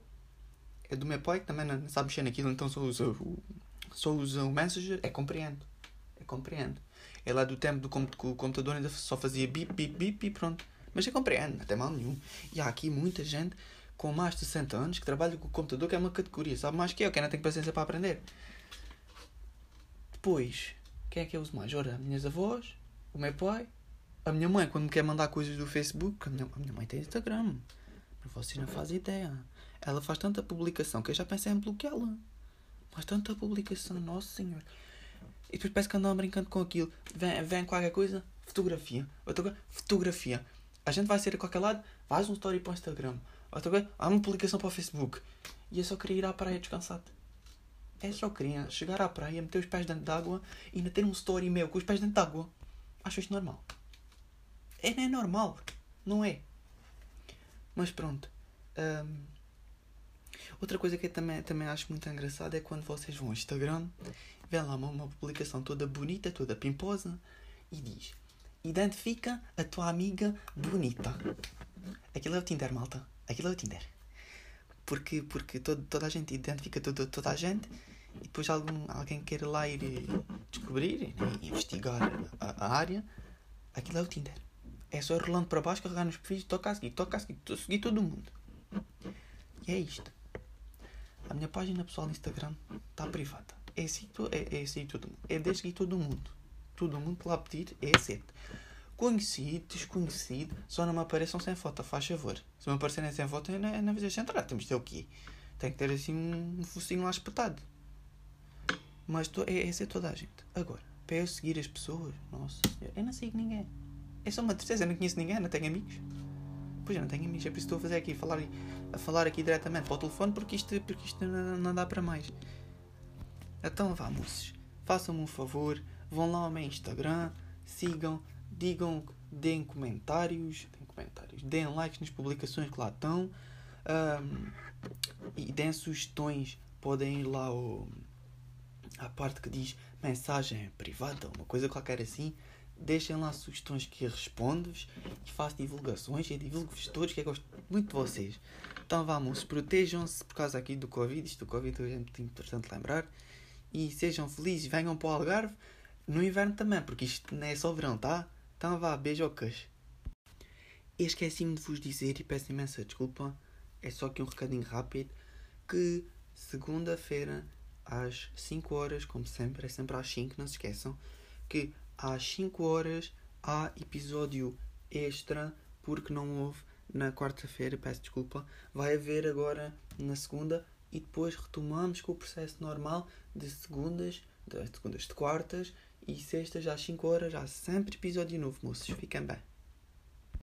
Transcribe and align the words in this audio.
é 0.89 0.97
do 0.97 1.05
meu 1.05 1.21
pai, 1.21 1.41
que 1.41 1.47
também 1.47 1.67
não 1.67 1.89
sabe 1.89 2.07
mexer 2.07 2.23
naquilo, 2.23 2.51
então 2.51 2.69
só 2.69 2.81
usa 2.81 3.09
o, 3.09 3.43
só 3.93 4.13
usa 4.13 4.45
o 4.45 4.51
Messenger. 4.51 5.01
É 5.03 5.11
compreendo. 5.11 5.59
É 6.29 6.37
compreendo. 6.37 6.81
É 7.25 7.33
lá 7.33 7.45
do 7.45 7.57
tempo 7.57 7.81
do 7.81 7.89
que 7.89 8.27
o 8.27 8.35
computador 8.35 8.77
ainda 8.77 8.89
só 8.91 9.17
fazia 9.17 9.47
bip, 9.49 9.73
bip, 9.73 9.97
bip 9.97 10.27
e 10.27 10.31
pronto. 10.31 10.65
Mas 10.95 11.07
eu 11.07 11.13
compreendo, 11.13 11.59
não 11.59 11.65
tem 11.65 11.77
mal 11.77 11.91
nenhum. 11.91 12.19
E 12.53 12.61
há 12.61 12.67
aqui 12.67 12.91
muita 12.91 13.25
gente 13.25 13.57
com 13.97 14.13
mais 14.13 14.35
de 14.35 14.41
60 14.41 14.77
anos 14.77 14.99
que 14.99 15.07
trabalha 15.07 15.37
com 15.37 15.49
o 15.49 15.51
computador, 15.51 15.89
que 15.89 15.95
é 15.95 15.99
uma 15.99 16.11
categoria, 16.11 16.57
sabe 16.57 16.77
mais 16.77 16.93
que 16.93 17.03
eu, 17.03 17.11
que 17.11 17.19
ainda 17.19 17.31
tenho 17.31 17.43
paciência 17.43 17.73
para 17.73 17.83
aprender. 17.83 18.21
Depois, 20.13 20.75
quem 21.11 21.23
é 21.23 21.27
que 21.27 21.37
eu 21.37 21.41
uso 21.41 21.57
mais? 21.57 21.73
Ora, 21.75 21.99
minhas 21.99 22.25
avós, 22.25 22.75
o 23.13 23.19
meu 23.19 23.33
pai, 23.35 23.67
a 24.25 24.33
minha 24.33 24.49
mãe, 24.49 24.69
quando 24.69 24.85
me 24.85 24.91
quer 24.91 25.03
mandar 25.03 25.29
coisas 25.29 25.57
do 25.57 25.67
Facebook, 25.67 26.29
a 26.29 26.31
minha, 26.31 26.49
a 26.55 26.59
minha 26.59 26.73
mãe 26.73 26.87
tem 26.87 27.01
Instagram. 27.01 27.57
Mas 28.23 28.33
você 28.33 28.61
não 28.61 28.69
faz 28.69 28.91
ideia. 28.91 29.33
Ela 29.81 30.01
faz 30.03 30.19
tanta 30.19 30.43
publicação 30.43 31.03
que 31.03 31.11
eu 31.11 31.15
já 31.15 31.25
pensei 31.25 31.53
em 31.53 31.59
bloqueá-la. 31.59 32.17
Faz 32.91 33.05
tanta 33.05 33.35
publicação, 33.35 33.99
nossa 34.01 34.29
senhora. 34.29 34.65
E 35.49 35.53
depois 35.53 35.73
parece 35.73 35.89
que 35.89 35.97
andam 35.97 36.15
brincando 36.17 36.49
com 36.49 36.61
aquilo. 36.61 36.93
Vem, 37.15 37.43
vem 37.43 37.65
qualquer 37.65 37.91
coisa, 37.91 38.25
fotografia. 38.47 39.07
Outra 39.25 39.43
coisa, 39.43 39.59
fotografia. 39.71 40.45
A 40.85 40.91
gente 40.91 41.07
vai 41.07 41.19
sair 41.19 41.35
a 41.35 41.39
qualquer 41.39 41.59
lado, 41.59 41.83
faz 42.09 42.29
um 42.29 42.35
story 42.35 42.61
para 42.61 42.71
o 42.71 42.75
Instagram. 42.75 43.17
Outra 43.51 43.71
coisa, 43.71 43.91
há 43.99 44.09
uma 44.09 44.21
publicação 44.21 44.59
para 44.59 44.69
o 44.69 44.71
Facebook. 44.71 45.21
E 45.71 45.79
eu 45.79 45.85
só 45.85 45.97
queria 45.97 46.19
ir 46.19 46.25
à 46.25 46.33
praia 46.33 46.59
descansado. 46.59 47.05
É 48.01 48.13
só 48.13 48.31
queria 48.31 48.71
chegar 48.71 49.03
à 49.03 49.09
praia, 49.09 49.43
meter 49.43 49.59
os 49.59 49.67
pés 49.67 49.85
dentro 49.85 50.05
d'água 50.05 50.41
e 50.73 50.79
ainda 50.79 50.91
ter 50.91 51.05
um 51.05 51.11
story 51.11 51.51
meu 51.51 51.69
com 51.69 51.79
os 51.79 51.85
pés 51.85 51.99
dentro 51.99 52.15
d'água. 52.15 52.49
Acho 53.03 53.21
isto 53.21 53.33
normal. 53.33 53.63
É, 54.83 54.95
não 54.95 55.03
é 55.03 55.09
normal. 55.09 55.59
Não 56.07 56.25
é. 56.25 56.41
Mas 57.75 57.91
pronto. 57.91 58.31
Um, 58.77 59.17
outra 60.61 60.79
coisa 60.79 60.97
que 60.97 61.07
eu 61.07 61.11
também, 61.11 61.43
também 61.43 61.67
acho 61.67 61.87
muito 61.91 62.09
engraçada 62.09 62.57
é 62.57 62.61
quando 62.61 62.85
vocês 62.85 63.17
vão 63.17 63.29
ao 63.29 63.33
Instagram, 63.33 63.89
vê 64.51 64.61
lá 64.61 64.75
uma, 64.75 64.89
uma 64.89 65.09
publicação 65.09 65.63
toda 65.63 65.87
bonita, 65.87 66.31
toda 66.31 66.57
pimposa, 66.57 67.19
e 67.71 67.77
diz: 67.81 68.13
Identifica 68.65 69.43
a 69.57 69.65
tua 69.65 69.89
amiga 69.89 70.35
bonita. 70.57 71.15
Aquilo 72.15 72.35
é 72.35 72.39
o 72.39 72.43
Tinder, 72.43 72.73
malta. 72.73 73.07
Aquilo 73.29 73.49
é 73.49 73.53
o 73.53 73.55
Tinder. 73.55 73.83
Porque, 74.85 75.23
porque 75.23 75.61
todo, 75.61 75.83
toda 75.83 76.07
a 76.07 76.09
gente 76.09 76.35
identifica 76.35 76.81
toda, 76.81 77.07
toda 77.07 77.31
a 77.31 77.37
gente 77.37 77.69
e 78.17 78.21
depois 78.23 78.49
algum, 78.51 78.85
alguém 78.89 79.23
quer 79.23 79.43
lá 79.47 79.69
ir 79.69 79.81
descobrir, 80.51 81.15
né, 81.15 81.39
investigar 81.43 82.01
a, 82.41 82.67
a 82.67 82.77
área. 82.77 83.05
Aquilo 83.75 83.99
é 83.99 84.03
o 84.03 84.07
Tinder. 84.07 84.35
É 84.91 85.01
só 85.03 85.17
rolando 85.19 85.47
para 85.47 85.61
baixo, 85.61 85.83
carregar 85.83 86.05
nos 86.05 86.17
perfis, 86.17 86.45
toca 86.45 86.71
a 86.71 86.75
seguir, 86.75 86.91
toca 86.91 87.17
a 87.17 87.21
seguir, 87.21 87.39
seguir 87.59 87.79
todo 87.79 88.03
mundo. 88.03 88.33
E 89.67 89.73
é 89.73 89.79
isto. 89.79 90.11
A 91.29 91.35
minha 91.35 91.49
página 91.49 91.85
pessoal 91.85 92.07
no 92.07 92.13
Instagram 92.13 92.55
está 92.91 93.07
privada. 93.07 93.58
É 93.79 93.87
seguir, 93.87 94.11
é, 94.33 94.63
é 94.63 94.67
seguir 94.67 94.87
todo 94.87 95.07
mundo. 95.07 95.19
É 95.29 95.39
desseguir 95.39 95.73
todo 95.73 95.97
mundo. 95.97 96.31
Todo 96.75 96.99
mundo 96.99 97.17
que 97.17 97.29
lá 97.29 97.39
pedir 97.39 97.77
é 97.81 97.97
aceito. 97.97 98.35
Conhecido, 98.97 99.65
desconhecido, 99.69 100.57
só 100.67 100.85
não 100.85 100.93
me 100.93 100.99
apareçam 100.99 101.39
sem 101.39 101.55
foto, 101.55 101.85
faz 101.85 102.05
favor. 102.05 102.37
Se 102.59 102.69
me 102.69 102.75
aparecerem 102.75 103.13
sem 103.13 103.29
foto, 103.29 103.53
eu 103.53 103.61
não, 103.61 103.81
não 103.81 103.95
vejo 103.95 104.21
entrar. 104.21 104.43
Temos 104.43 104.65
de 104.65 104.71
ter 104.71 104.75
o 104.75 104.81
quê? 104.81 105.07
Tem 105.61 105.71
que 105.71 105.79
ter 105.79 105.93
assim 105.93 106.13
um 106.13 106.65
focinho 106.65 107.05
lá 107.05 107.11
espetado. 107.11 107.63
Mas 109.07 109.29
tô, 109.29 109.45
é, 109.45 109.69
é 109.69 109.87
toda 109.87 110.11
a 110.11 110.15
gente. 110.17 110.45
Agora, 110.57 110.83
para 111.07 111.17
eu 111.19 111.27
seguir 111.29 111.57
as 111.61 111.69
pessoas, 111.69 112.13
nossa, 112.33 112.61
eu 112.97 113.05
não 113.05 113.13
sigo 113.13 113.39
ninguém. 113.39 113.65
É 114.25 114.31
só 114.33 114.43
uma 114.43 114.57
tristeza, 114.57 114.83
eu 114.83 114.89
não 114.89 114.97
conheço 114.97 115.17
ninguém, 115.17 115.39
não 115.39 115.49
tenho 115.49 115.67
amigos. 115.67 115.95
Pois 116.85 116.97
eu 116.97 117.03
não 117.03 117.09
tenho 117.09 117.25
amigos, 117.25 117.47
é 117.47 117.51
por 117.51 117.59
isso 117.59 117.69
que 117.69 117.75
estou 117.75 117.79
a 117.79 117.81
fazer 117.81 117.97
aqui, 117.97 118.13
a 118.13 118.17
falar, 118.17 118.41
a 118.93 118.99
falar 118.99 119.27
aqui 119.29 119.43
diretamente 119.43 119.85
para 119.85 119.95
o 119.95 119.99
telefone, 119.99 120.33
porque 120.33 120.57
isto, 120.57 120.81
porque 120.81 121.07
isto 121.07 121.25
não, 121.25 121.57
não 121.57 121.75
dá 121.75 121.87
para 121.87 122.03
mais. 122.03 122.33
Então 123.63 123.95
vá, 123.95 124.11
moços, 124.11 124.55
façam-me 124.85 125.21
um 125.21 125.27
favor, 125.27 125.83
vão 126.11 126.31
lá 126.31 126.39
ao 126.39 126.51
meu 126.51 126.63
Instagram, 126.63 127.31
sigam, 127.65 128.23
digam, 128.51 129.05
deem 129.31 129.65
comentários, 129.65 130.67
deem 130.73 130.85
comentários, 130.87 131.43
deem 131.43 131.67
likes 131.67 132.01
nas 132.01 132.11
publicações 132.11 132.71
que 132.71 132.79
lá 132.79 132.89
estão 132.89 133.31
um, 133.89 134.51
e 135.37 135.53
deem 135.53 135.73
sugestões. 135.73 136.59
Podem 136.81 137.21
ir 137.21 137.25
lá 137.25 137.47
ao, 137.47 137.89
à 138.99 139.09
parte 139.09 139.41
que 139.41 139.51
diz 139.51 139.77
mensagem 140.03 140.71
privada, 140.79 141.29
uma 141.37 141.45
coisa 141.45 141.69
qualquer 141.69 142.01
assim 142.01 142.35
Deixem 142.81 143.17
lá 143.17 143.33
sugestões 143.33 143.87
que 143.87 144.07
respondo-vos 144.07 144.89
e 145.27 145.31
faço 145.31 145.57
divulgações 145.57 146.31
e 146.31 146.39
divulgo-vos 146.39 146.87
todos 146.87 147.13
que 147.13 147.21
eu 147.21 147.25
gosto 147.25 147.45
muito 147.69 147.89
de 147.89 147.93
vocês. 147.93 148.41
Então 148.87 149.05
vamos, 149.05 149.43
protejam-se 149.43 150.25
por 150.25 150.35
causa 150.35 150.59
aqui 150.59 150.77
do 150.77 150.87
Covid, 150.87 151.27
isto 151.27 151.45
do 151.45 151.47
Covid 151.47 151.83
é 151.83 151.97
muito 151.97 152.23
importante 152.23 152.69
lembrar. 152.71 153.05
E 153.73 153.91
sejam 153.91 154.29
felizes, 154.29 154.67
venham 154.67 154.97
para 154.97 155.09
o 155.09 155.13
Algarve 155.13 155.55
no 156.07 156.23
inverno 156.23 156.55
também, 156.55 156.83
porque 156.83 157.05
isto 157.05 157.35
não 157.35 157.47
é 157.47 157.55
só 157.55 157.73
verão, 157.73 157.99
tá? 157.99 158.29
Então 158.57 158.79
vá, 158.79 158.97
beijocas. 158.97 159.67
Esqueci-me 160.99 161.55
de 161.55 161.63
vos 161.63 161.79
dizer 161.79 162.19
e 162.19 162.25
peço 162.25 162.51
imensa 162.51 162.85
desculpa, 162.85 163.37
é 163.83 163.91
só 163.91 164.07
aqui 164.07 164.23
um 164.23 164.27
recadinho 164.27 164.63
rápido, 164.63 165.11
que 165.69 166.05
segunda-feira 166.35 167.47
às 167.85 168.31
5 168.35 168.75
horas, 168.75 169.05
como 169.05 169.27
sempre, 169.27 169.67
é 169.67 169.69
sempre 169.69 169.97
às 169.97 170.11
5, 170.11 170.35
não 170.39 170.47
se 170.47 170.55
esqueçam, 170.55 170.99
que 171.49 171.73
às 171.97 172.27
5 172.35 172.65
horas 172.65 173.13
há 173.43 173.71
episódio 173.81 174.59
extra, 174.91 175.55
porque 175.83 176.13
não 176.13 176.39
houve 176.39 176.61
na 176.93 177.13
quarta-feira, 177.13 177.77
peço 177.77 178.01
desculpa. 178.01 178.47
Vai 178.73 178.95
haver 178.95 179.27
agora 179.27 179.75
na 179.99 180.17
segunda 180.17 180.67
e 180.93 181.01
depois 181.01 181.35
retomamos 181.35 182.01
com 182.01 182.13
o 182.13 182.15
processo 182.15 182.57
normal 182.61 183.09
de 183.35 183.49
segundas, 183.49 184.23
de 184.47 184.67
segundas 184.67 185.03
de 185.03 185.15
quartas 185.15 185.73
e 186.07 186.17
sextas 186.17 186.67
às 186.67 186.81
5 186.81 187.07
horas. 187.07 187.35
Há 187.35 187.47
sempre 187.47 187.97
episódio 187.97 188.39
novo, 188.39 188.59
moços. 188.63 188.89
Fiquem 188.97 189.23
bem. 189.23 189.48